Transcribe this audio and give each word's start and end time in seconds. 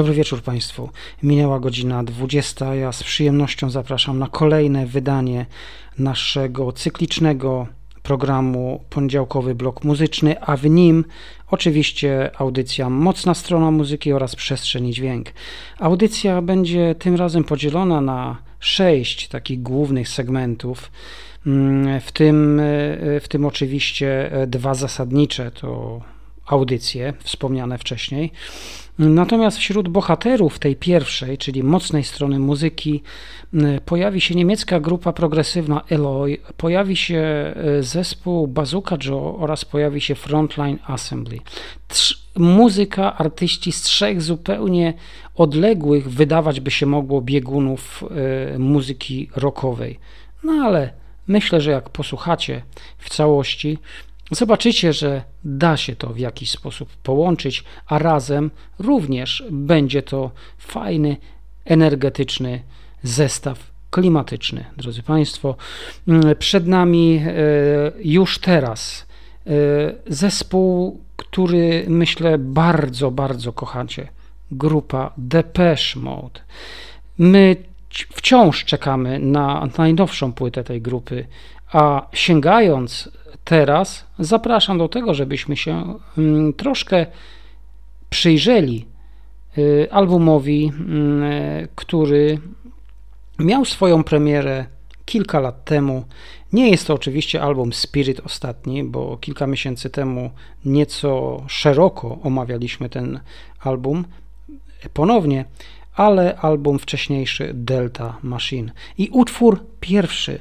Dobry 0.00 0.14
wieczór 0.14 0.42
Państwu. 0.42 0.90
Minęła 1.22 1.60
godzina 1.60 2.04
20. 2.04 2.74
Ja 2.74 2.92
z 2.92 3.02
przyjemnością 3.02 3.70
zapraszam 3.70 4.18
na 4.18 4.26
kolejne 4.26 4.86
wydanie 4.86 5.46
naszego 5.98 6.72
cyklicznego 6.72 7.66
programu 8.02 8.84
Poniedziałkowy 8.90 9.54
Blok 9.54 9.84
Muzyczny, 9.84 10.40
a 10.40 10.56
w 10.56 10.64
nim 10.64 11.04
oczywiście 11.50 12.30
audycja 12.38 12.90
Mocna 12.90 13.34
Strona 13.34 13.70
Muzyki 13.70 14.12
oraz 14.12 14.36
Przestrzeń 14.36 14.86
i 14.86 14.92
Dźwięk. 14.92 15.32
Audycja 15.78 16.42
będzie 16.42 16.94
tym 16.98 17.16
razem 17.16 17.44
podzielona 17.44 18.00
na 18.00 18.36
sześć 18.60 19.28
takich 19.28 19.62
głównych 19.62 20.08
segmentów, 20.08 20.90
mm, 21.46 22.00
w 22.00 22.12
tym, 22.12 22.60
w 23.20 23.26
tym 23.28 23.44
oczywiście 23.44 24.30
dwa 24.46 24.74
zasadnicze 24.74 25.50
to 25.50 26.00
audycje 26.52 27.12
wspomniane 27.24 27.78
wcześniej. 27.78 28.32
Natomiast 28.98 29.58
wśród 29.58 29.88
bohaterów 29.88 30.58
tej 30.58 30.76
pierwszej, 30.76 31.38
czyli 31.38 31.62
mocnej 31.62 32.04
strony 32.04 32.38
muzyki, 32.38 33.02
pojawi 33.84 34.20
się 34.20 34.34
niemiecka 34.34 34.80
grupa 34.80 35.12
progresywna 35.12 35.82
Eloy, 35.90 36.38
pojawi 36.56 36.96
się 36.96 37.18
e, 37.18 37.82
zespół 37.82 38.46
Bazooka 38.46 38.96
Joe 39.04 39.36
oraz 39.38 39.64
pojawi 39.64 40.00
się 40.00 40.14
Frontline 40.14 40.78
Assembly. 40.86 41.38
Trz 41.88 42.30
muzyka 42.36 43.16
artyści 43.16 43.72
z 43.72 43.82
trzech 43.82 44.22
zupełnie 44.22 44.94
odległych, 45.34 46.10
wydawać 46.10 46.60
by 46.60 46.70
się 46.70 46.86
mogło, 46.86 47.20
biegunów 47.20 48.04
y, 48.54 48.58
muzyki 48.58 49.30
rockowej. 49.36 49.98
No 50.44 50.52
ale 50.52 50.92
myślę, 51.26 51.60
że 51.60 51.70
jak 51.70 51.90
posłuchacie 51.90 52.62
w 52.98 53.10
całości, 53.10 53.78
Zobaczycie, 54.30 54.92
że 54.92 55.22
da 55.44 55.76
się 55.76 55.96
to 55.96 56.08
w 56.08 56.18
jakiś 56.18 56.50
sposób 56.50 56.88
połączyć, 57.02 57.64
a 57.86 57.98
razem 57.98 58.50
również 58.78 59.44
będzie 59.50 60.02
to 60.02 60.30
fajny, 60.58 61.16
energetyczny 61.64 62.62
zestaw 63.02 63.70
klimatyczny. 63.90 64.64
Drodzy 64.76 65.02
Państwo, 65.02 65.56
mm, 66.08 66.36
przed 66.36 66.66
nami 66.66 67.22
e, 67.26 67.32
już 68.04 68.38
teraz 68.38 69.06
e, 69.46 69.50
zespół, 70.06 71.00
który 71.16 71.84
myślę 71.88 72.38
bardzo, 72.38 73.10
bardzo 73.10 73.52
kochacie. 73.52 74.08
Grupa 74.50 75.12
Depeche 75.16 76.00
Mode. 76.00 76.40
My 77.18 77.56
wciąż 77.90 78.64
czekamy 78.64 79.18
na 79.18 79.68
najnowszą 79.78 80.32
płytę 80.32 80.64
tej 80.64 80.82
grupy, 80.82 81.26
a 81.72 82.06
sięgając 82.12 83.10
teraz 83.44 84.06
zapraszam 84.18 84.78
do 84.78 84.88
tego, 84.88 85.14
żebyśmy 85.14 85.56
się 85.56 85.94
mm, 86.18 86.52
troszkę 86.52 87.06
przyjrzeli 88.10 88.86
y, 89.58 89.88
albumowi, 89.90 90.72
mm, 90.78 91.22
który 91.74 92.38
miał 93.38 93.64
swoją 93.64 94.04
premierę 94.04 94.66
kilka 95.04 95.40
lat 95.40 95.64
temu. 95.64 96.04
Nie 96.52 96.70
jest 96.70 96.86
to 96.86 96.94
oczywiście 96.94 97.42
album 97.42 97.72
Spirit 97.72 98.20
ostatni, 98.20 98.84
bo 98.84 99.16
kilka 99.16 99.46
miesięcy 99.46 99.90
temu 99.90 100.30
nieco 100.64 101.42
szeroko 101.48 102.18
omawialiśmy 102.22 102.88
ten 102.88 103.20
album 103.60 104.04
ponownie, 104.94 105.44
ale 105.94 106.36
album 106.36 106.78
wcześniejszy 106.78 107.50
Delta 107.54 108.18
Machine. 108.22 108.72
I 108.98 109.08
utwór 109.12 109.66
pierwszy 109.80 110.40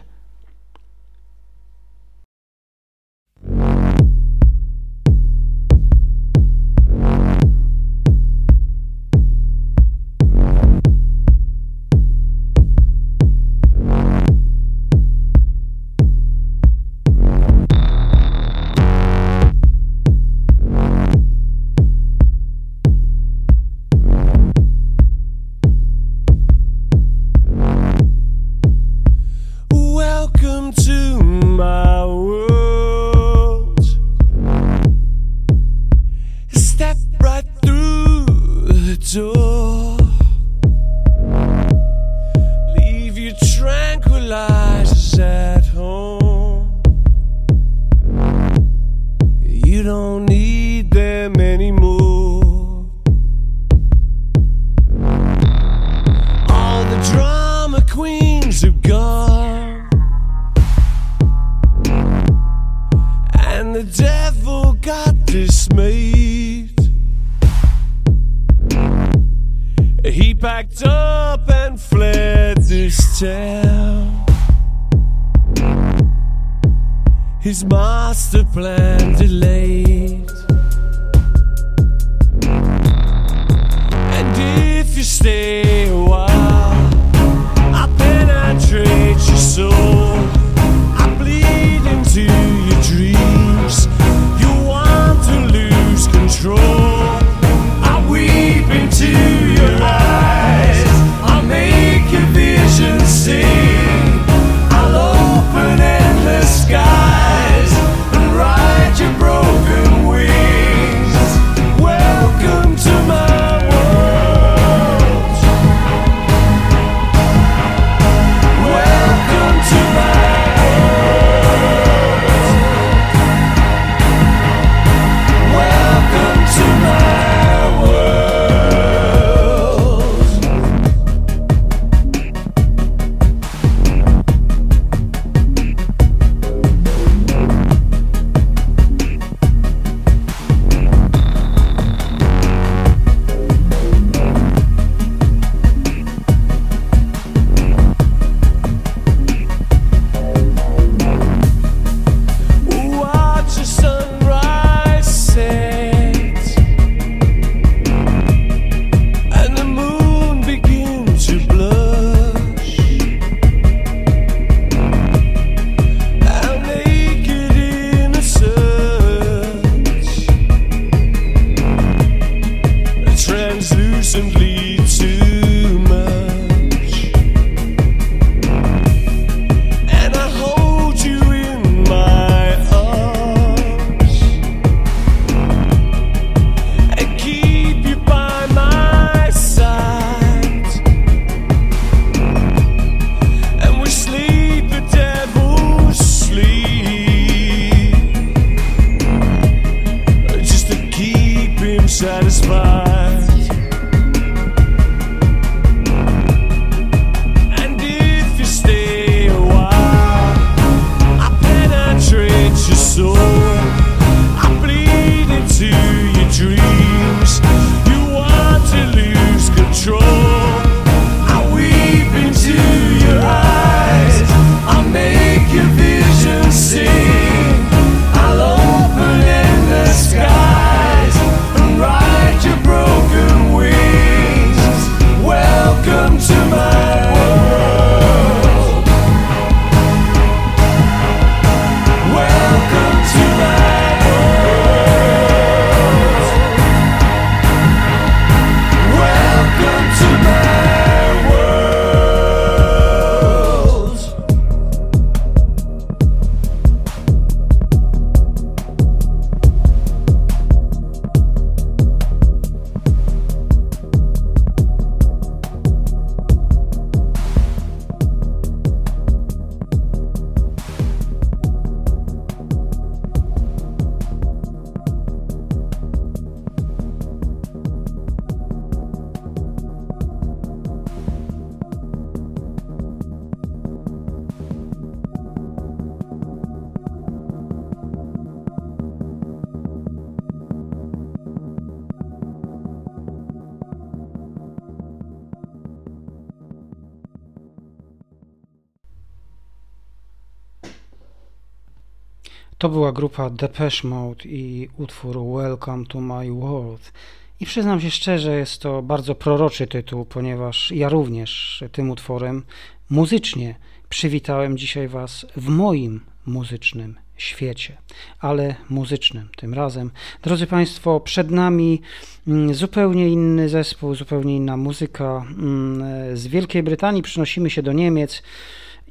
była 302.89 302.99
grupa 302.99 303.29
Depeche 303.29 303.87
Mode 303.87 304.25
i 304.25 304.69
utwór 304.77 305.17
Welcome 305.35 305.85
to 305.85 306.01
My 306.01 306.31
World. 306.31 306.91
I 307.39 307.45
przyznam 307.45 307.81
się 307.81 307.91
szczerze, 307.91 308.37
jest 308.37 308.61
to 308.61 308.81
bardzo 308.81 309.15
proroczy 309.15 309.67
tytuł, 309.67 310.05
ponieważ 310.05 310.71
ja 310.71 310.89
również 310.89 311.63
tym 311.71 311.89
utworem 311.89 312.43
muzycznie 312.89 313.55
przywitałem 313.89 314.57
dzisiaj 314.57 314.87
Was 314.87 315.25
w 315.35 315.47
moim 315.47 316.01
muzycznym 316.25 316.95
świecie, 317.17 317.77
ale 318.19 318.55
muzycznym 318.69 319.29
tym 319.37 319.53
razem. 319.53 319.91
Drodzy 320.21 320.47
Państwo, 320.47 320.99
przed 320.99 321.31
nami 321.31 321.81
mm, 322.27 322.53
zupełnie 322.53 323.09
inny 323.09 323.49
zespół, 323.49 323.95
zupełnie 323.95 324.35
inna 324.35 324.57
muzyka. 324.57 325.25
Mm, 325.29 326.17
z 326.17 326.27
Wielkiej 326.27 326.63
Brytanii 326.63 327.01
przynosimy 327.01 327.49
się 327.49 327.61
do 327.63 327.73
Niemiec 327.73 328.23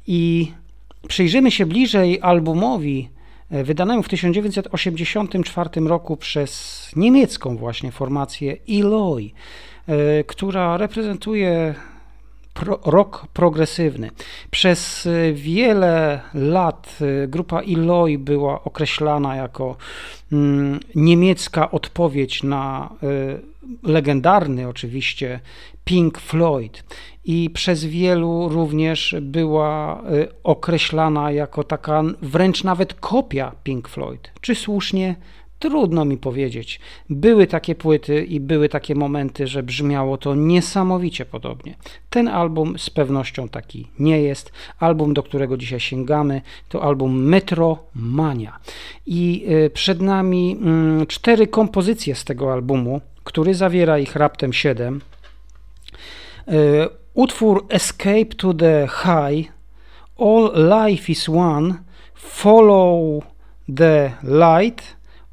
i 0.07 0.51
przyjrzymy 1.07 1.51
się 1.51 1.65
bliżej 1.65 2.21
albumowi 2.21 3.09
wydanemu 3.51 4.03
w 4.03 4.09
1984 4.09 5.69
roku 5.87 6.17
przez 6.17 6.91
niemiecką 6.95 7.57
właśnie 7.57 7.91
formację 7.91 8.57
Eloy, 8.69 9.31
e, 9.87 10.23
która 10.23 10.77
reprezentuje 10.77 11.75
pro, 12.53 12.79
rock 12.85 13.27
progresywny. 13.33 14.11
Przez 14.51 15.05
y, 15.05 15.33
wiele 15.35 16.21
lat 16.33 16.99
grupa 17.27 17.61
Eloy 17.61 18.17
była 18.17 18.63
określana 18.63 19.35
jako 19.35 19.75
mm, 20.31 20.79
niemiecka 20.95 21.71
odpowiedź 21.71 22.43
na 22.43 22.89
legendarny 23.83 24.67
oczywiście 24.67 25.39
Pink 25.83 26.19
Floyd 26.19 26.83
i 27.25 27.49
przez 27.49 27.85
wielu 27.85 28.49
również 28.49 29.15
była 29.21 30.03
określana 30.43 31.31
jako 31.31 31.63
taka 31.63 32.03
wręcz 32.21 32.63
nawet 32.63 32.93
kopia 32.93 33.51
Pink 33.63 33.89
Floyd. 33.89 34.31
Czy 34.41 34.55
słusznie? 34.55 35.15
Trudno 35.59 36.05
mi 36.05 36.17
powiedzieć. 36.17 36.79
Były 37.09 37.47
takie 37.47 37.75
płyty 37.75 38.23
i 38.23 38.39
były 38.39 38.69
takie 38.69 38.95
momenty, 38.95 39.47
że 39.47 39.63
brzmiało 39.63 40.17
to 40.17 40.35
niesamowicie 40.35 41.25
podobnie. 41.25 41.75
Ten 42.09 42.27
album 42.27 42.73
z 42.77 42.89
pewnością 42.89 43.49
taki 43.49 43.87
nie 43.99 44.21
jest. 44.21 44.51
Album, 44.79 45.13
do 45.13 45.23
którego 45.23 45.57
dzisiaj 45.57 45.79
sięgamy, 45.79 46.41
to 46.69 46.83
album 46.83 47.23
Metromania. 47.23 48.59
I 49.05 49.45
y, 49.65 49.69
przed 49.69 50.01
nami 50.01 50.57
mm, 50.61 51.07
cztery 51.07 51.47
kompozycje 51.47 52.15
z 52.15 52.23
tego 52.25 52.53
albumu, 52.53 53.01
który 53.29 53.53
zawiera 53.53 53.99
ich 53.99 54.15
raptem 54.15 54.53
siedem. 54.53 55.01
Y, 56.47 56.89
utwór 57.13 57.65
Escape 57.69 58.25
to 58.25 58.53
the 58.53 58.87
High, 58.87 59.51
All 60.17 60.51
Life 60.55 61.11
is 61.11 61.29
One, 61.29 61.73
Follow 62.15 63.23
the 63.75 64.11
Light, 64.23 64.83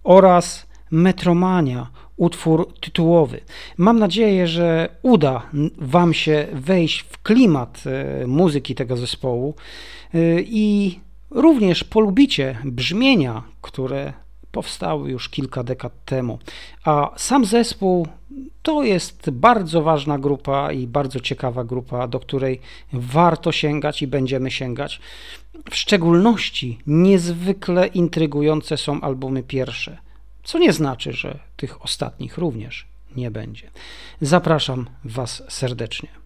oraz 0.04 0.66
Metromania, 0.90 1.86
utwór 2.16 2.72
tytułowy. 2.80 3.40
Mam 3.76 3.98
nadzieję, 3.98 4.46
że 4.46 4.88
uda 5.02 5.42
Wam 5.78 6.14
się 6.14 6.46
wejść 6.52 7.00
w 7.00 7.22
klimat 7.22 7.84
e, 7.86 8.26
muzyki 8.26 8.74
tego 8.74 8.96
zespołu 8.96 9.54
e, 10.14 10.18
i 10.40 11.00
również 11.30 11.84
polubicie 11.84 12.58
brzmienia, 12.64 13.42
które 13.60 14.12
powstały 14.52 15.10
już 15.10 15.28
kilka 15.28 15.64
dekad 15.64 15.92
temu. 16.04 16.38
A 16.84 17.10
sam 17.16 17.44
zespół 17.44 18.08
to 18.62 18.82
jest 18.82 19.30
bardzo 19.30 19.82
ważna 19.82 20.18
grupa 20.18 20.72
i 20.72 20.86
bardzo 20.86 21.20
ciekawa 21.20 21.64
grupa, 21.64 22.08
do 22.08 22.20
której 22.20 22.60
warto 22.92 23.52
sięgać 23.52 24.02
i 24.02 24.06
będziemy 24.06 24.50
sięgać. 24.50 25.00
W 25.70 25.76
szczególności 25.76 26.78
niezwykle 26.86 27.86
intrygujące 27.86 28.76
są 28.76 29.00
albumy 29.00 29.42
pierwsze, 29.42 29.98
co 30.44 30.58
nie 30.58 30.72
znaczy, 30.72 31.12
że 31.12 31.38
tych 31.56 31.82
ostatnich 31.84 32.38
również 32.38 32.86
nie 33.16 33.30
będzie. 33.30 33.70
Zapraszam 34.20 34.86
Was 35.04 35.42
serdecznie. 35.48 36.25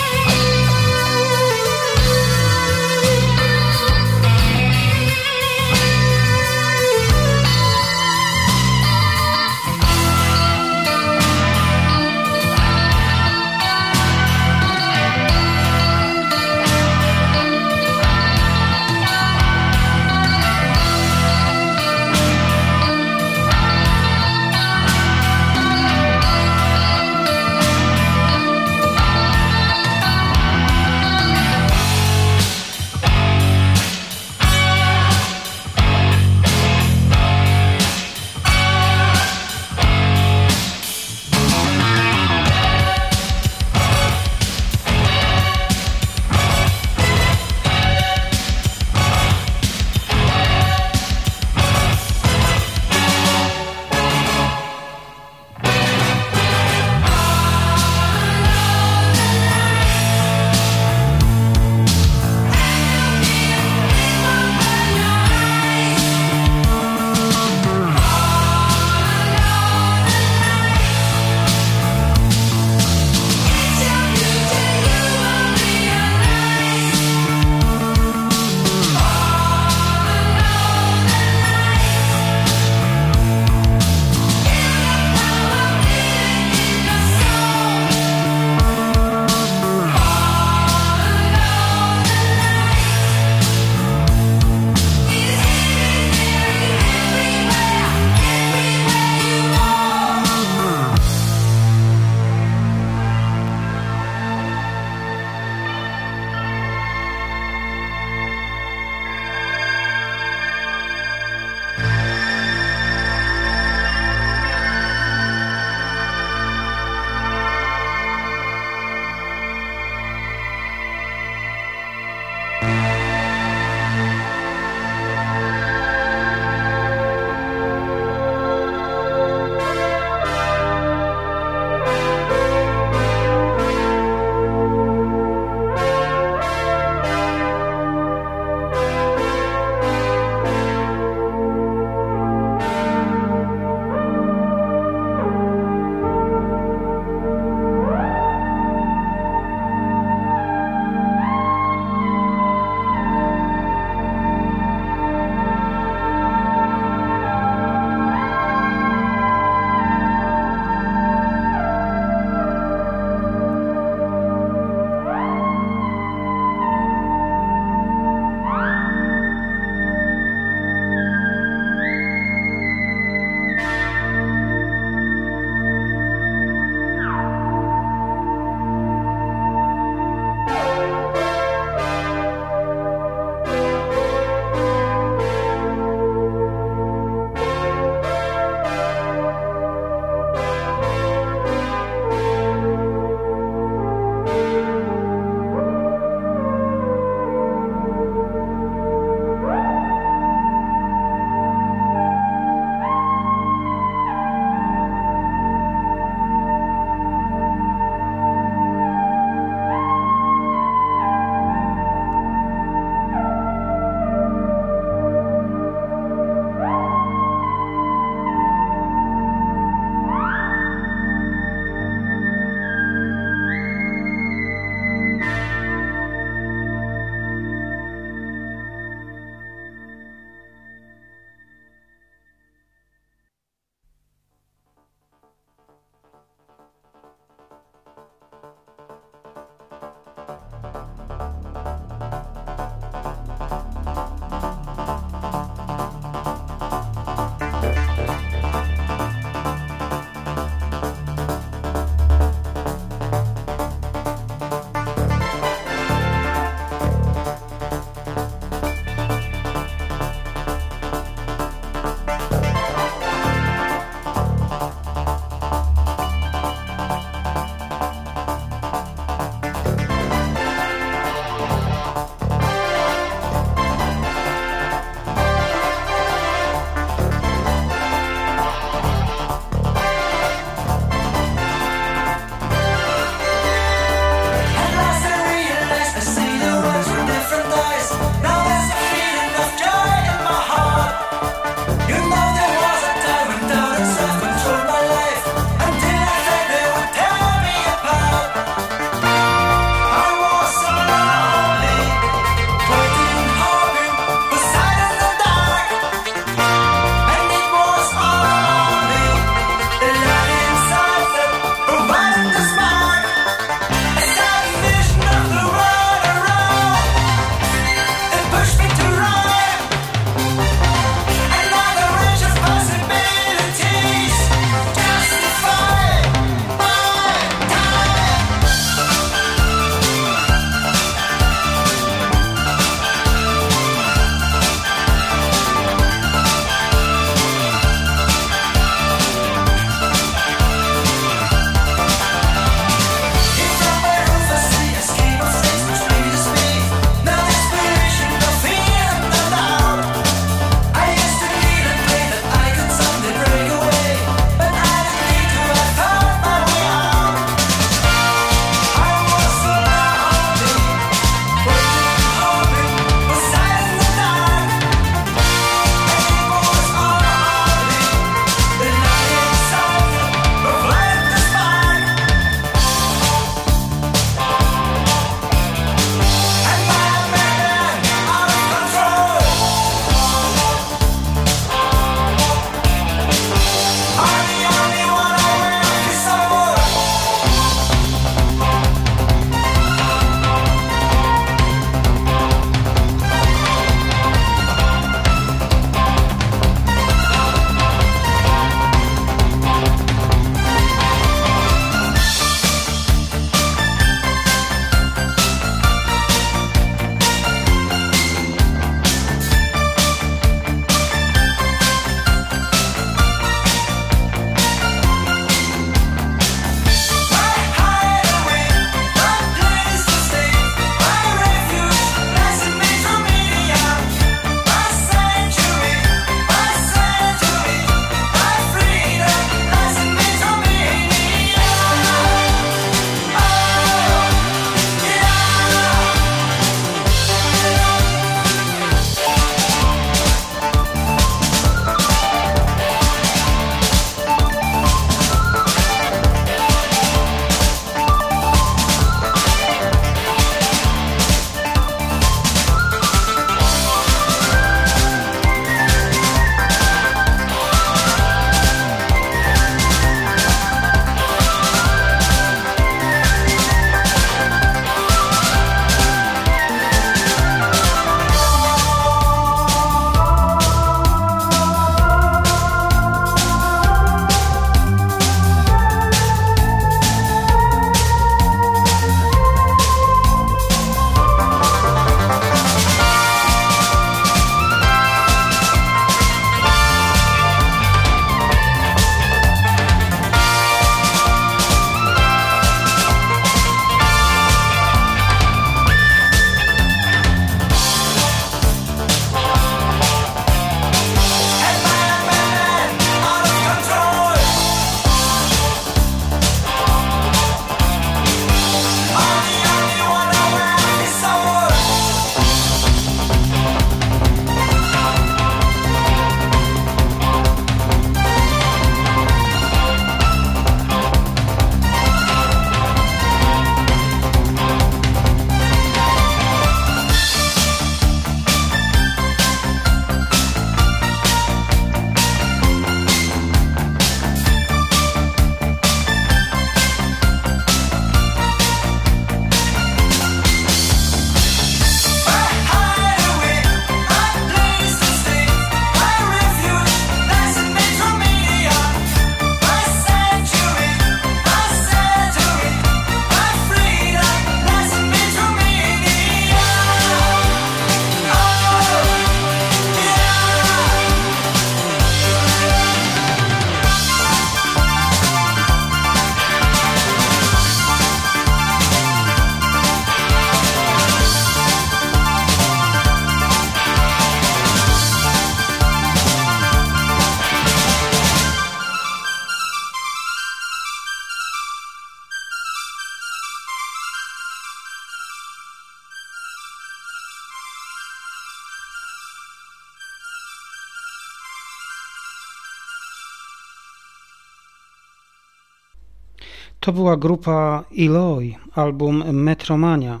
To 596.70 596.74
była 596.74 596.96
grupa 596.96 597.64
Eloy, 597.78 598.34
album 598.54 599.04
Metromania. 599.12 600.00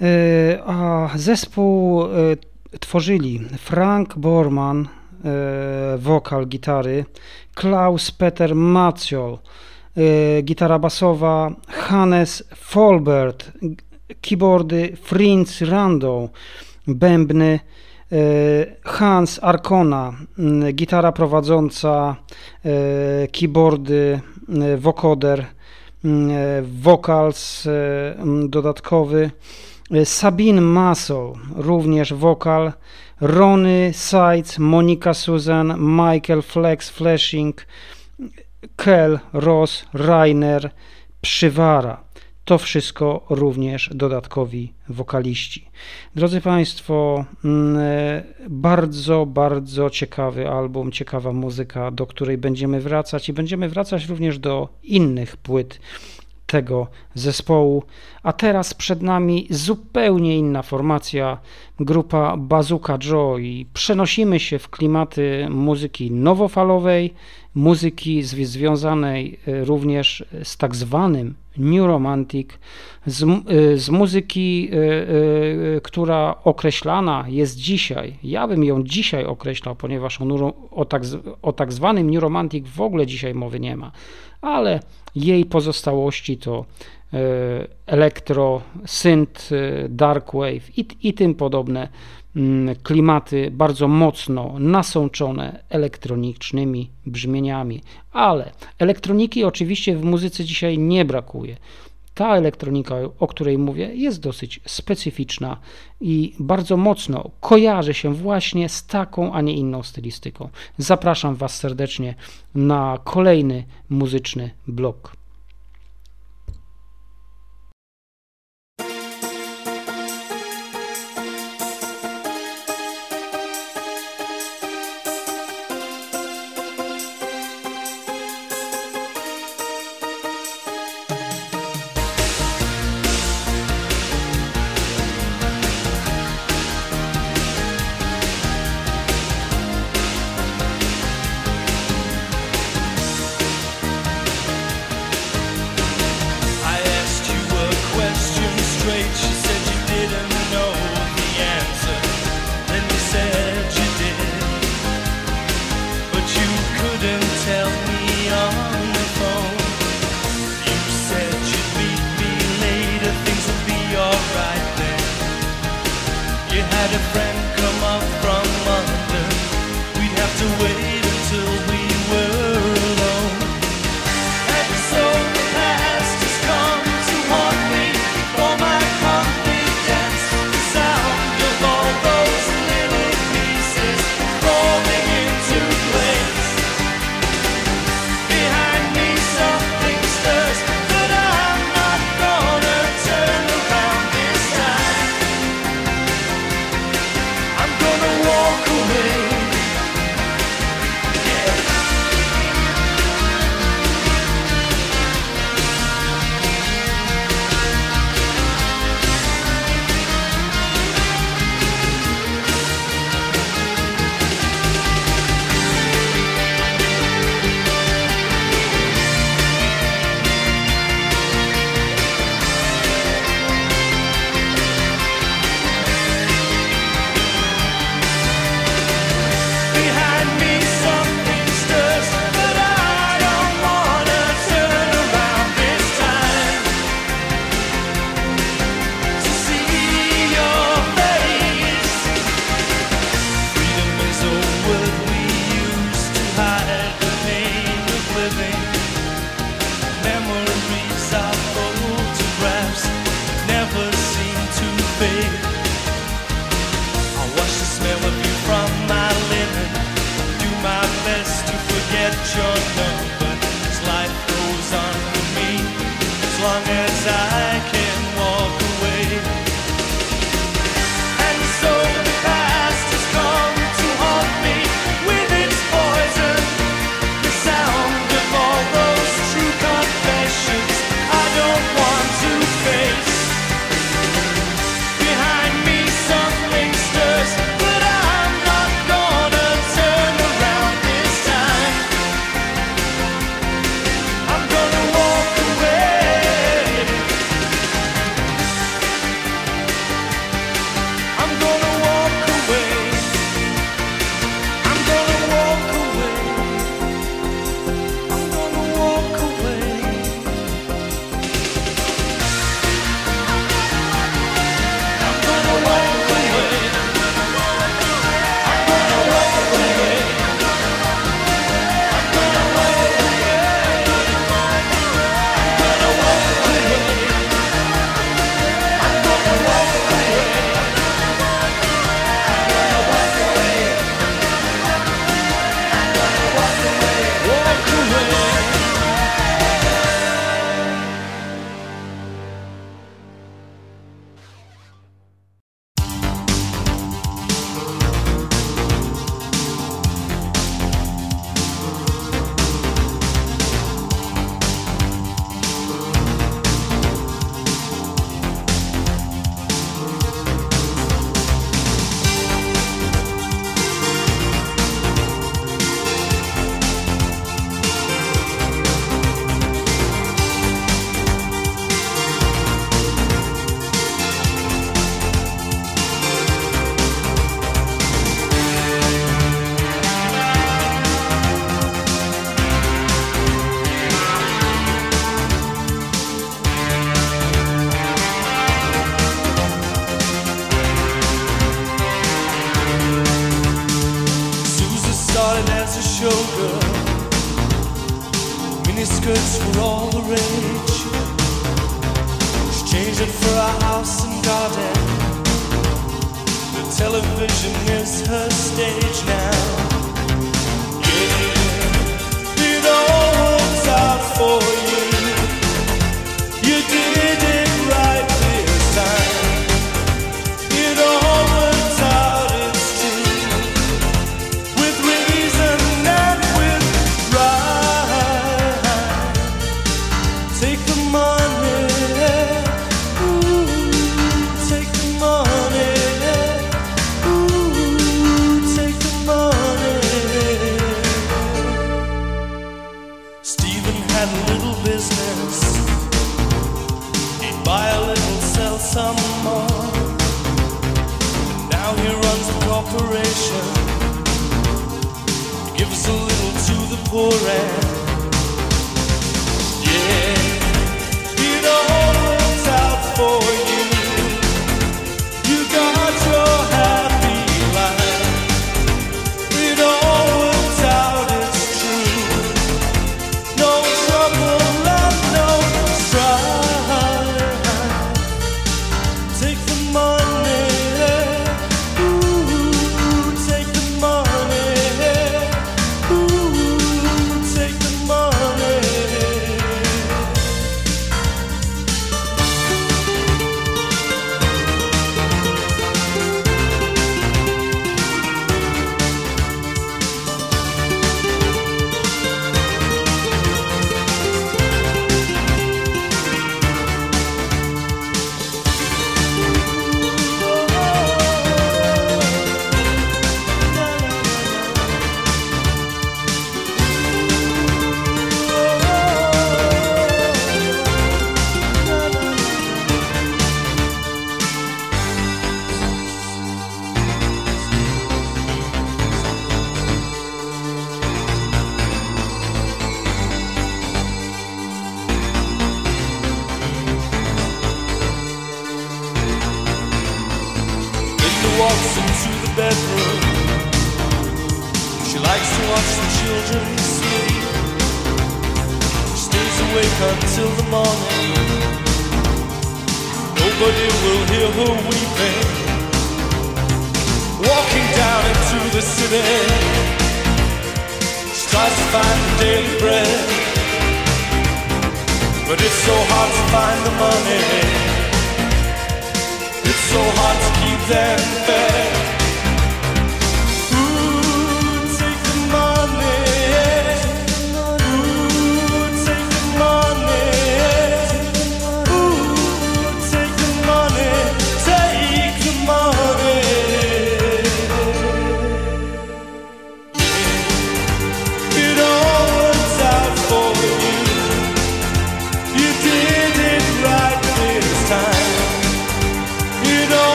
E, 0.00 0.64
a 0.66 1.10
zespół 1.14 2.04
e, 2.04 2.06
tworzyli 2.80 3.40
Frank 3.58 4.18
Borman, 4.18 4.88
e, 5.24 5.98
wokal, 5.98 6.46
gitary, 6.46 7.04
Klaus 7.54 8.10
Peter 8.10 8.54
Maciol, 8.54 9.38
gitara 10.42 10.78
basowa, 10.78 11.50
Hannes 11.68 12.44
Folbert, 12.56 13.52
keyboardy 14.20 14.96
Fritz 15.02 15.60
Rando, 15.60 16.28
bębny 16.86 17.60
Hans 18.84 19.38
Arkona, 19.42 20.12
gitara 20.72 21.12
prowadząca, 21.12 22.16
keyboardy, 23.32 24.20
vocoder, 24.78 25.55
vocals 26.62 27.68
dodatkowy, 28.48 29.30
Sabine 30.04 30.60
Massel, 30.60 31.32
również 31.56 32.14
wokal, 32.14 32.72
Rony 33.20 33.90
Seitz, 33.92 34.58
Monika 34.58 35.14
Susan, 35.14 35.74
Michael 35.78 36.42
Flex 36.42 36.90
Flashing, 36.90 37.66
Kel 38.76 39.18
Ross, 39.32 39.84
Rainer, 39.94 40.70
Przywara. 41.20 42.05
To 42.46 42.58
wszystko 42.58 43.24
również 43.30 43.90
dodatkowi 43.94 44.72
wokaliści. 44.88 45.68
Drodzy 46.14 46.40
Państwo, 46.40 47.24
mm, 47.44 47.78
bardzo, 48.48 49.26
bardzo 49.26 49.90
ciekawy 49.90 50.48
album, 50.48 50.92
ciekawa 50.92 51.32
muzyka, 51.32 51.90
do 51.90 52.06
której 52.06 52.38
będziemy 52.38 52.80
wracać 52.80 53.28
i 53.28 53.32
będziemy 53.32 53.68
wracać 53.68 54.06
również 54.06 54.38
do 54.38 54.68
innych 54.82 55.36
płyt 55.36 55.80
tego 56.46 56.86
zespołu. 57.14 57.82
A 58.22 58.32
teraz 58.32 58.74
przed 58.74 59.02
nami 59.02 59.46
zupełnie 59.50 60.38
inna 60.38 60.62
formacja, 60.62 61.38
grupa 61.80 62.36
Bazooka 62.36 62.98
Joe 63.04 63.38
i 63.38 63.66
przenosimy 63.74 64.40
się 64.40 64.58
w 64.58 64.68
klimaty 64.68 65.46
muzyki 65.50 66.10
nowofalowej, 66.10 67.14
muzyki 67.56 68.22
związanej 68.22 69.38
e, 69.46 69.64
również 69.64 70.24
z 70.42 70.56
tak 70.56 70.74
zwanym 70.74 71.34
New 71.56 71.86
Romantic, 71.86 72.48
z, 73.06 73.22
e, 73.22 73.76
z 73.76 73.90
muzyki, 73.90 74.70
e, 75.76 75.80
która 75.80 76.34
określana 76.44 77.24
jest 77.28 77.56
dzisiaj. 77.56 78.16
Ja 78.22 78.48
bym 78.48 78.64
ją 78.64 78.82
dzisiaj 78.82 79.24
określał, 79.24 79.76
ponieważ 79.76 80.20
o, 80.20 80.54
o, 80.70 80.84
tak, 80.84 81.02
o 81.42 81.52
tak 81.52 81.72
zwanym 81.72 82.10
New 82.10 82.22
Romantic 82.22 82.68
w 82.68 82.80
ogóle 82.80 83.06
dzisiaj 83.06 83.34
mowy 83.34 83.60
nie 83.60 83.76
ma, 83.76 83.92
ale 84.40 84.80
jej 85.14 85.44
pozostałości 85.44 86.36
to 86.36 86.64
elektro, 87.86 88.62
synth, 88.86 89.52
e, 89.52 89.88
darkwave 89.88 90.78
i, 90.78 90.86
i 91.02 91.14
tym 91.14 91.34
podobne 91.34 91.88
klimaty 92.82 93.50
bardzo 93.50 93.88
mocno 93.88 94.54
nasączone 94.58 95.64
elektronicznymi 95.68 96.90
brzmieniami. 97.06 97.82
Ale 98.12 98.52
elektroniki 98.78 99.44
oczywiście 99.44 99.96
w 99.96 100.04
muzyce 100.04 100.44
dzisiaj 100.44 100.78
nie 100.78 101.04
brakuje. 101.04 101.56
Ta 102.14 102.36
elektronika, 102.36 102.94
o 103.20 103.26
której 103.26 103.58
mówię, 103.58 103.94
jest 103.94 104.20
dosyć 104.20 104.60
specyficzna 104.66 105.56
i 106.00 106.34
bardzo 106.38 106.76
mocno 106.76 107.30
kojarzy 107.40 107.94
się 107.94 108.14
właśnie 108.14 108.68
z 108.68 108.86
taką, 108.86 109.32
a 109.32 109.40
nie 109.40 109.54
inną 109.54 109.82
stylistyką. 109.82 110.48
Zapraszam 110.78 111.34
Was 111.34 111.56
serdecznie 111.56 112.14
na 112.54 112.98
kolejny 113.04 113.64
muzyczny 113.88 114.50
blok. 114.66 115.15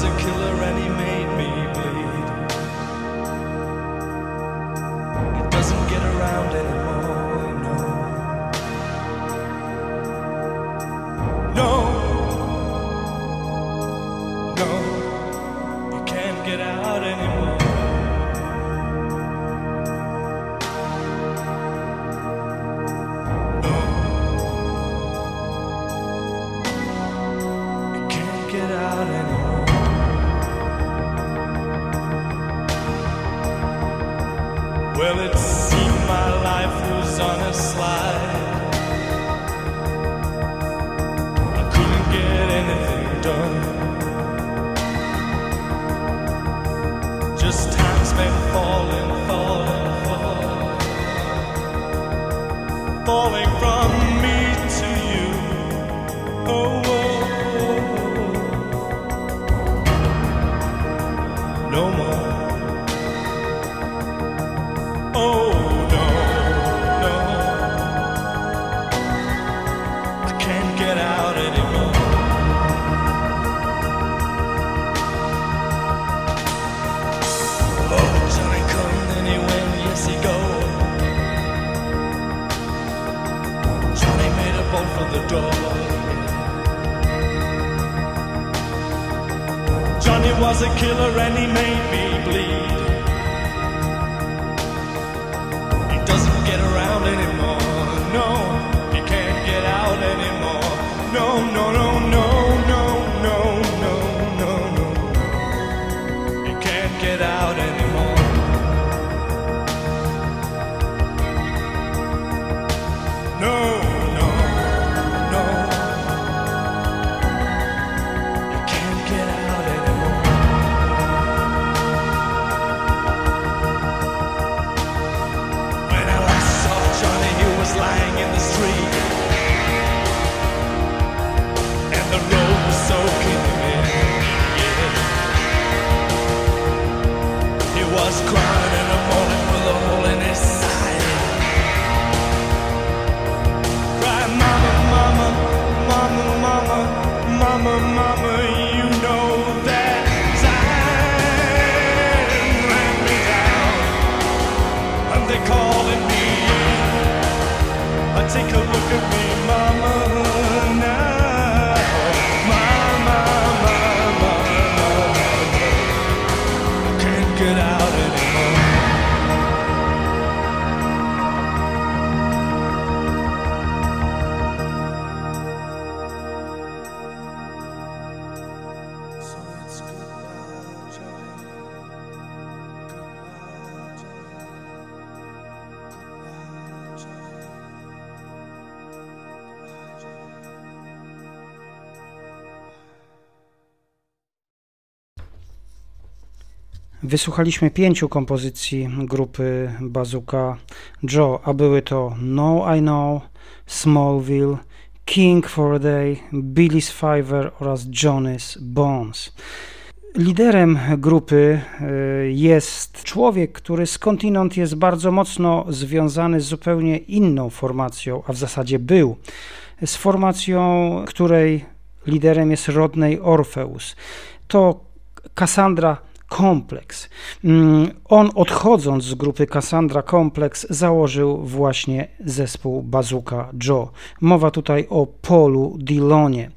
Was 0.00 0.04
a 0.04 0.16
killer 0.18 0.67
Wysłuchaliśmy 197.02 197.70
pięciu 197.70 198.08
kompozycji 198.08 198.88
grupy 198.98 199.72
Bazooka 199.80 200.56
Joe, 201.02 201.40
a 201.44 201.54
były 201.54 201.82
to 201.82 202.14
No 202.22 202.76
I 202.76 202.80
Know, 202.80 203.22
Smallville, 203.66 204.56
King 205.04 205.48
for 205.48 205.74
a 205.74 205.78
Day, 205.78 206.16
Billy's 206.32 206.92
Fiver 206.92 207.52
oraz 207.60 207.86
Johnny's 207.86 208.58
Bones. 208.60 209.32
Liderem 210.16 210.78
grupy 210.96 211.60
y, 211.80 212.32
jest 212.32 213.02
człowiek, 213.02 213.52
który 213.52 213.86
skądinąd 213.86 214.56
jest 214.56 214.74
bardzo 214.74 215.12
mocno 215.12 215.64
związany 215.68 216.40
z 216.40 216.44
zupełnie 216.44 216.96
inną 216.96 217.50
formacją, 217.50 218.22
a 218.26 218.32
w 218.32 218.36
zasadzie 218.36 218.78
był, 218.78 219.16
z 219.86 219.96
formacją, 219.96 221.04
której 221.06 221.64
liderem 222.06 222.50
jest 222.50 222.68
Rodney 222.68 223.20
Orpheus. 223.20 223.96
To 224.48 224.80
Cassandra 225.34 226.07
Kompleks. 226.28 227.08
Mm, 227.44 227.90
On 228.04 228.30
odchodząc 228.34 229.04
z 229.04 229.14
grupy 229.14 229.46
Cassandra 229.46 230.02
Kompleks 230.02 230.66
założył 230.70 231.38
właśnie 231.38 232.08
zespół 232.24 232.82
Bazooka 232.82 233.50
Joe. 233.64 233.90
Mowa 234.20 234.50
tutaj 234.50 234.86
o 234.90 235.06
Polu 235.06 235.76
Dillonie. 235.80 236.50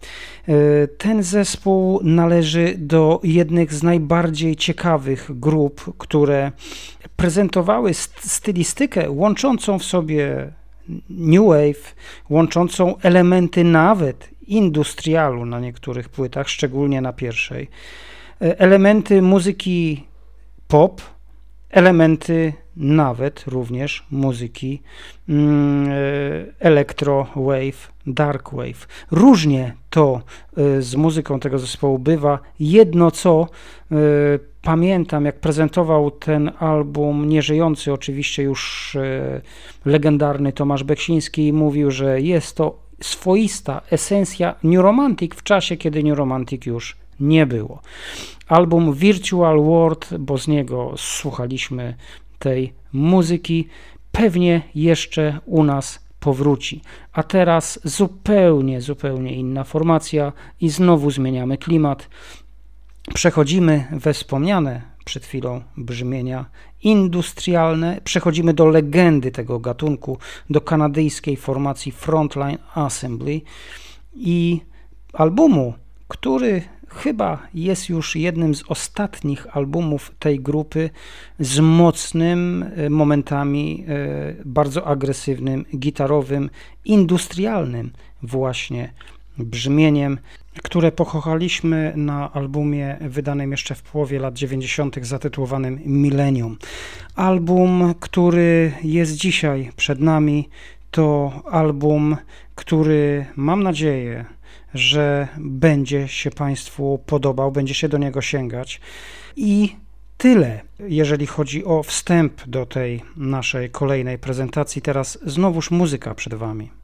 E, 0.47 0.53
Ten 0.87 1.23
zespół 1.23 1.99
należy 2.03 2.73
do 2.77 3.19
jednych 3.23 3.73
z 3.73 3.83
najbardziej 3.83 4.55
ciekawych 4.55 5.39
grup, 5.39 5.97
które 5.97 6.51
prezentowały 7.15 7.93
st- 7.93 8.31
stylistykę 8.31 9.11
łączącą 9.11 9.79
w 9.79 9.83
sobie 9.83 10.51
new 11.09 11.45
wave, 11.45 11.95
łączącą 12.29 12.97
elementy 13.01 13.63
nawet 13.63 14.29
industrialu 14.47 15.45
na 15.45 15.59
niektórych 15.59 16.09
płytach, 16.09 16.49
szczególnie 16.49 17.01
na 17.01 17.13
pierwszej 17.13 17.67
elementy 18.41 19.21
muzyki 19.21 20.05
pop, 20.67 21.01
elementy 21.69 22.53
nawet 22.75 23.43
również 23.47 24.05
muzyki 24.11 24.81
mm, 25.29 25.89
e, 25.89 25.93
electro 26.59 27.27
wave, 27.35 27.91
dark 28.07 28.53
wave. 28.53 28.87
Różnie 29.11 29.73
to 29.89 30.21
e, 30.57 30.81
z 30.81 30.95
muzyką 30.95 31.39
tego 31.39 31.59
zespołu 31.59 31.99
bywa. 31.99 32.39
Jedno 32.59 33.11
co 33.11 33.47
e, 33.91 33.95
pamiętam, 34.61 35.25
jak 35.25 35.39
prezentował 35.39 36.11
ten 36.11 36.51
album, 36.59 37.29
nieżyjący 37.29 37.93
oczywiście 37.93 38.43
już 38.43 38.95
e, 38.95 39.41
legendarny 39.85 40.53
Tomasz 40.53 40.83
Beksiński, 40.83 41.53
mówił, 41.53 41.91
że 41.91 42.21
jest 42.21 42.55
to 42.55 42.81
swoista 43.01 43.81
esencja 43.91 44.55
New 44.63 44.81
Romantic 44.81 45.35
w 45.35 45.43
czasie, 45.43 45.77
kiedy 45.77 46.03
New 46.03 46.17
Romantic 46.17 46.65
już 46.65 46.97
nie 47.21 47.45
było. 47.45 47.81
Album 48.47 48.93
Virtual 48.93 49.61
World, 49.61 50.09
bo 50.19 50.37
z 50.37 50.47
niego 50.47 50.93
słuchaliśmy 50.97 51.95
tej 52.39 52.73
muzyki, 52.93 53.67
pewnie 54.11 54.61
jeszcze 54.75 55.39
u 55.45 55.63
nas 55.63 55.99
powróci. 56.19 56.81
A 57.13 57.23
teraz 57.23 57.79
zupełnie, 57.83 58.81
zupełnie 58.81 59.35
inna 59.35 59.63
formacja 59.63 60.33
i 60.61 60.69
znowu 60.69 61.11
zmieniamy 61.11 61.57
klimat. 61.57 62.09
Przechodzimy 63.13 63.87
we 63.91 64.13
wspomniane 64.13 64.81
przed 65.05 65.25
chwilą 65.25 65.61
brzmienia 65.77 66.45
industrialne, 66.83 68.01
przechodzimy 68.03 68.53
do 68.53 68.65
legendy 68.65 69.31
tego 69.31 69.59
gatunku, 69.59 70.17
do 70.49 70.61
kanadyjskiej 70.61 71.37
formacji 71.37 71.91
Frontline 71.91 72.57
Assembly 72.75 73.41
i 74.15 74.61
albumu, 75.13 75.73
który 76.07 76.61
chyba 76.95 77.47
jest 77.53 77.89
już 77.89 78.15
jednym 78.15 78.55
z 78.55 78.63
ostatnich 78.67 79.57
albumów 79.57 80.11
tej 80.19 80.39
grupy 80.39 80.89
z 81.39 81.59
mocnym, 81.59 82.65
e, 82.75 82.89
momentami 82.89 83.85
e, 83.87 84.43
bardzo 84.45 84.87
agresywnym, 84.87 85.65
gitarowym, 85.77 86.49
industrialnym 86.85 87.91
właśnie 88.23 88.93
brzmieniem, 89.37 90.19
które 90.63 90.91
pokochaliśmy 90.91 91.93
na 91.95 92.33
albumie 92.33 92.97
wydanym 93.01 93.51
jeszcze 93.51 93.75
w 93.75 93.81
połowie 93.81 94.19
lat 94.19 94.33
90. 94.33 95.05
zatytułowanym 95.05 95.79
Millennium. 95.85 96.57
Album, 97.15 97.93
który 97.99 98.71
jest 98.83 99.15
dzisiaj 99.15 99.71
przed 99.75 99.99
nami, 99.99 100.49
to 100.91 101.31
album, 101.51 102.17
który 102.55 103.25
mam 103.35 103.63
nadzieję, 103.63 104.25
że 104.73 105.27
będzie 105.37 106.07
się 106.07 106.31
Państwu 106.31 106.99
podobał, 107.05 107.51
będzie 107.51 107.73
się 107.73 107.89
do 107.89 107.97
niego 107.97 108.21
sięgać. 108.21 108.81
I 109.35 109.75
tyle, 110.17 110.61
jeżeli 110.79 111.27
chodzi 111.27 111.65
o 111.65 111.83
wstęp 111.83 112.47
do 112.47 112.65
tej 112.65 113.01
naszej 113.17 113.69
kolejnej 113.69 114.17
prezentacji. 114.17 114.81
Teraz 114.81 115.19
znowuż 115.25 115.71
muzyka 115.71 116.15
przed 116.15 116.33
Wami. 116.33 116.80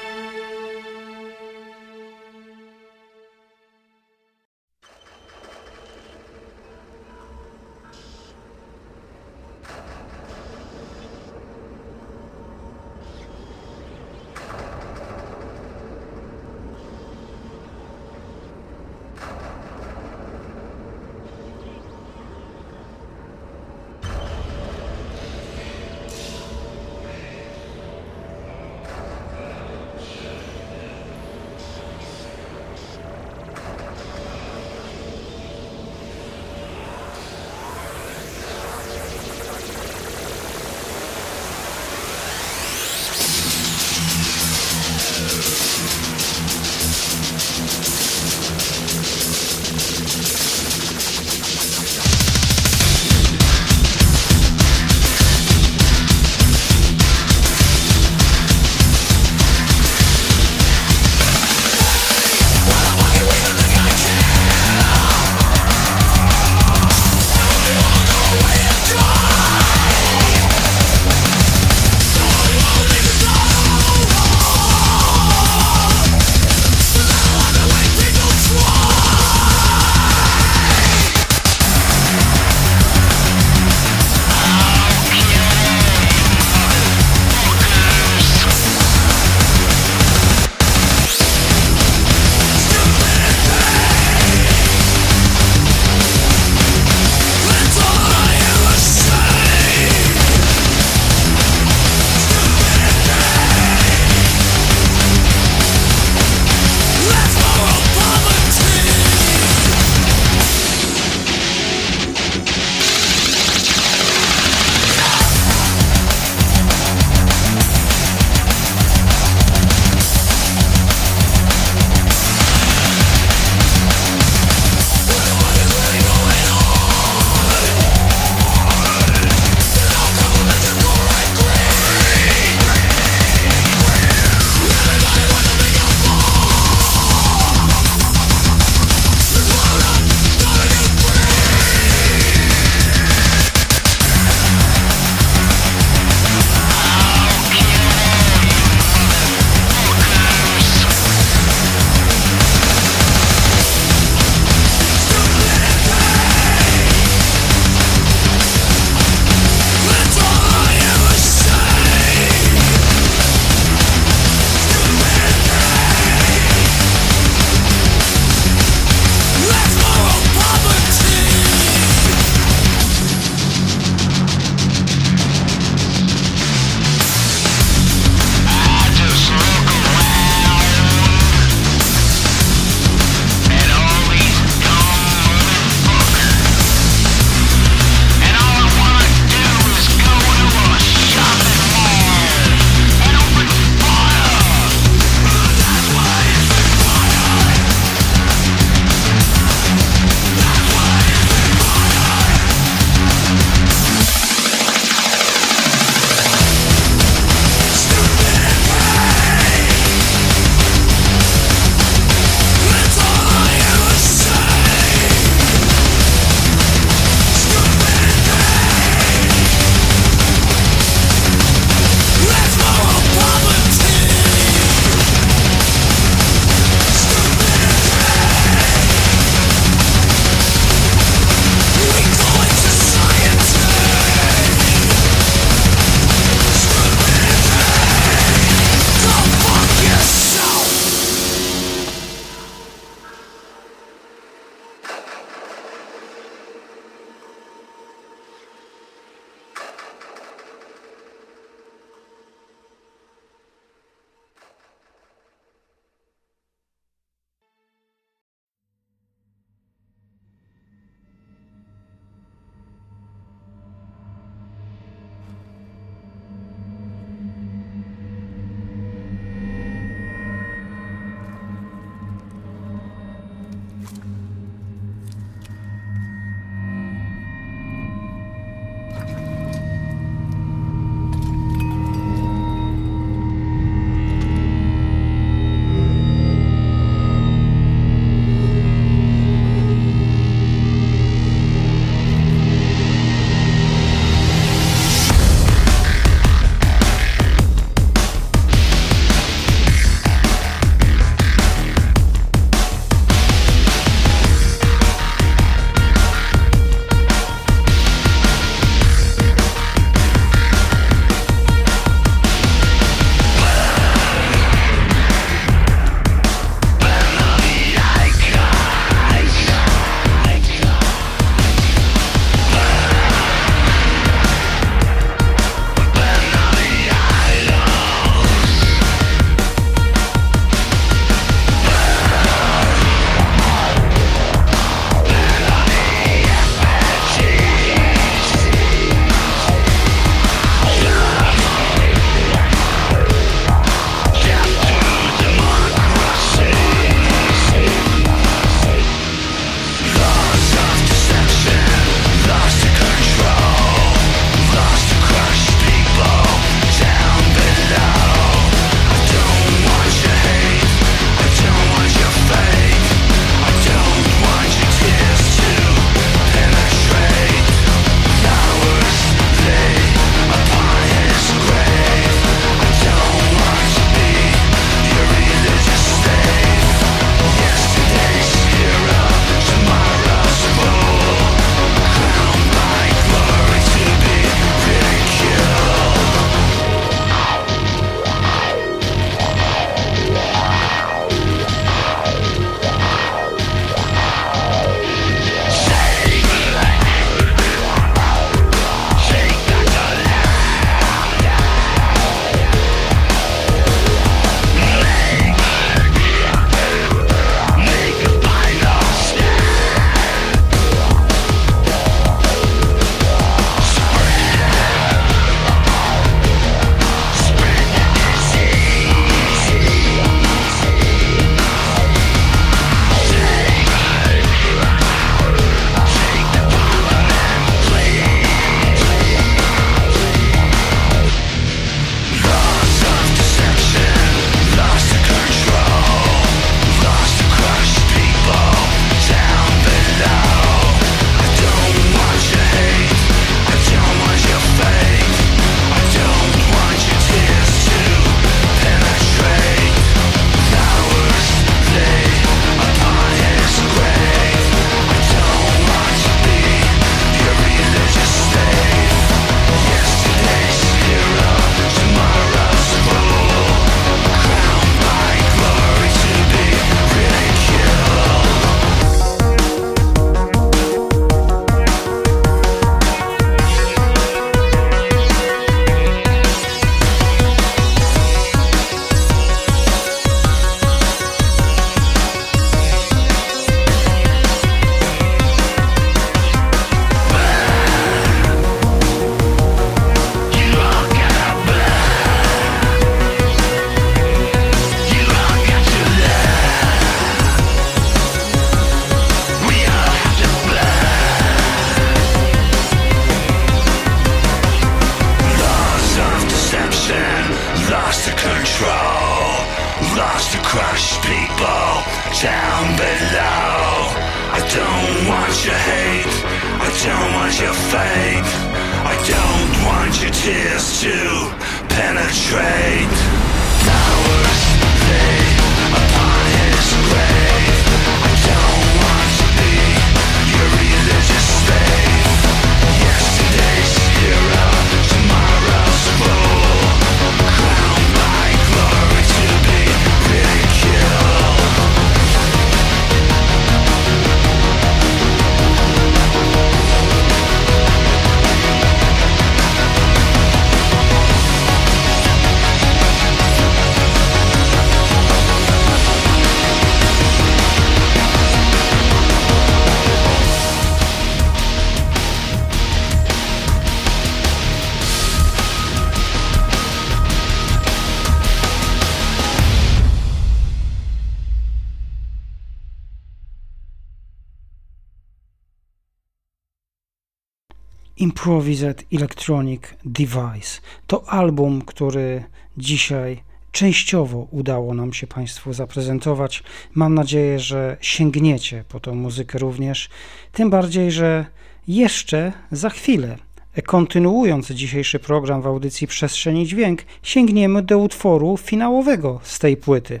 Improvised 578.48 578.84
Electronic 578.92 579.62
Device. 579.84 580.60
To 580.86 581.08
album, 581.08 581.62
który 581.62 582.24
dzisiaj 582.56 583.22
częściowo 583.52 584.26
udało 584.30 584.74
nam 584.74 584.92
się 584.92 585.06
Państwu 585.06 585.52
zaprezentować. 585.52 586.42
Mam 586.74 586.94
nadzieję, 586.94 587.38
że 587.38 587.76
sięgniecie 587.80 588.64
po 588.68 588.80
tą 588.80 588.94
muzykę 588.94 589.38
również. 589.38 589.88
Tym 590.32 590.50
bardziej, 590.50 590.92
że 590.92 591.26
jeszcze 591.66 592.32
za 592.52 592.70
chwilę, 592.70 593.18
kontynuując 593.66 594.50
dzisiejszy 594.50 594.98
program 594.98 595.42
w 595.42 595.46
audycji 595.46 595.86
Przestrzeni 595.86 596.46
Dźwięk, 596.46 596.82
sięgniemy 597.02 597.62
do 597.62 597.78
utworu 597.78 598.36
finałowego 598.36 599.20
z 599.22 599.38
tej 599.38 599.56
płyty. 599.56 600.00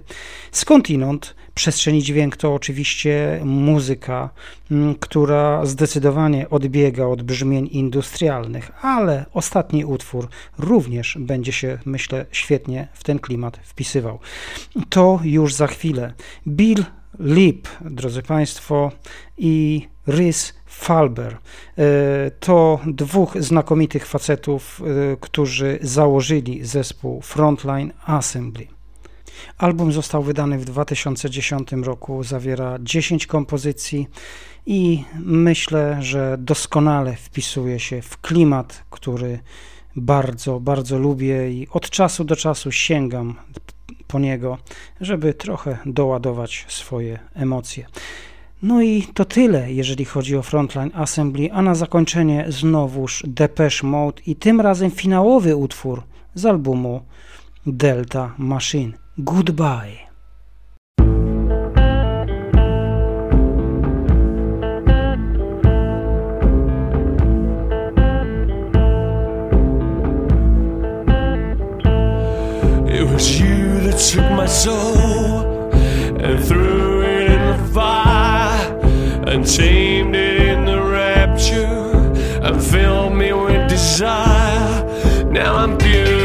Skądinąd 0.52 1.34
Przestrzeni 1.58 2.02
Dźwięk 2.02 2.36
to 2.36 2.54
oczywiście 2.54 3.40
muzyka, 3.44 4.30
mm, 4.70 4.94
która 4.94 5.66
zdecydowanie 5.66 6.50
odbiega 6.50 7.06
od 7.06 7.22
brzmień 7.22 7.68
industrialnych, 7.72 8.84
ale 8.84 9.26
ostatni 9.32 9.84
utwór 9.84 10.28
również 10.58 11.16
będzie 11.20 11.52
się, 11.52 11.78
myślę, 11.84 12.26
świetnie 12.32 12.88
w 12.92 13.04
ten 13.04 13.18
klimat 13.18 13.58
wpisywał. 13.64 14.18
To 14.88 15.20
już 15.24 15.54
za 15.54 15.66
chwilę. 15.66 16.12
Bill 16.48 16.84
Lip, 17.18 17.68
drodzy 17.80 18.22
Państwo, 18.22 18.92
i 19.38 19.82
Rhys 20.08 20.54
Falber. 20.66 21.38
E, 21.78 22.30
To 22.40 22.80
dwóch 22.86 23.42
znakomitych 23.42 24.06
facetów, 24.06 24.82
e, 25.12 25.16
którzy 25.20 25.78
założyli 25.82 26.64
zespół 26.64 27.22
Frontline 27.22 27.92
Assembly. 28.06 28.77
Album 29.58 29.92
został 29.92 30.22
wydany 30.22 30.58
w 30.58 30.64
2010 30.64 31.72
roku, 31.72 32.24
zawiera 32.24 32.78
10 32.80 33.26
kompozycji 33.26 34.08
i 34.66 35.04
myślę, 35.24 35.98
że 36.00 36.36
doskonale 36.38 37.16
wpisuje 37.16 37.80
się 37.80 38.02
w 38.02 38.20
klimat, 38.20 38.84
który 38.90 39.38
bardzo, 39.96 40.60
bardzo 40.60 40.98
lubię 40.98 41.50
i 41.52 41.66
od 41.70 41.90
czasu 41.90 42.24
do 42.24 42.36
czasu 42.36 42.72
sięgam 42.72 43.34
po 44.06 44.18
niego, 44.18 44.58
żeby 45.00 45.34
trochę 45.34 45.78
doładować 45.86 46.66
swoje 46.68 47.18
emocje. 47.34 47.86
No 48.62 48.82
i 48.82 49.02
to 49.14 49.24
tyle, 49.24 49.72
jeżeli 49.72 50.04
chodzi 50.04 50.36
o 50.36 50.42
Frontline 50.42 50.90
Assembly, 50.94 51.52
a 51.52 51.62
na 51.62 51.74
zakończenie 51.74 52.44
znowuż 52.48 53.22
Depeche 53.26 53.86
Mode 53.86 54.22
i 54.26 54.36
tym 54.36 54.60
razem 54.60 54.90
finałowy 54.90 55.56
utwór 55.56 56.02
z 56.34 56.46
albumu 56.46 57.02
Delta 57.66 58.34
Machine. 58.38 59.07
Goodbye. 59.24 60.06
It 72.86 73.10
was 73.10 73.40
you 73.40 73.80
that 73.80 73.98
took 73.98 74.30
my 74.30 74.46
soul 74.46 75.42
and 76.20 76.44
threw 76.44 77.02
it 77.02 77.32
in 77.32 77.58
the 77.58 77.72
fire 77.74 78.78
and 79.26 79.44
tamed 79.44 80.14
it 80.14 80.42
in 80.42 80.64
the 80.64 80.80
rapture 80.80 81.66
and 82.46 82.62
filled 82.62 83.16
me 83.16 83.32
with 83.32 83.68
desire. 83.68 84.84
Now 85.32 85.56
I'm 85.56 85.76
pure. 85.76 86.17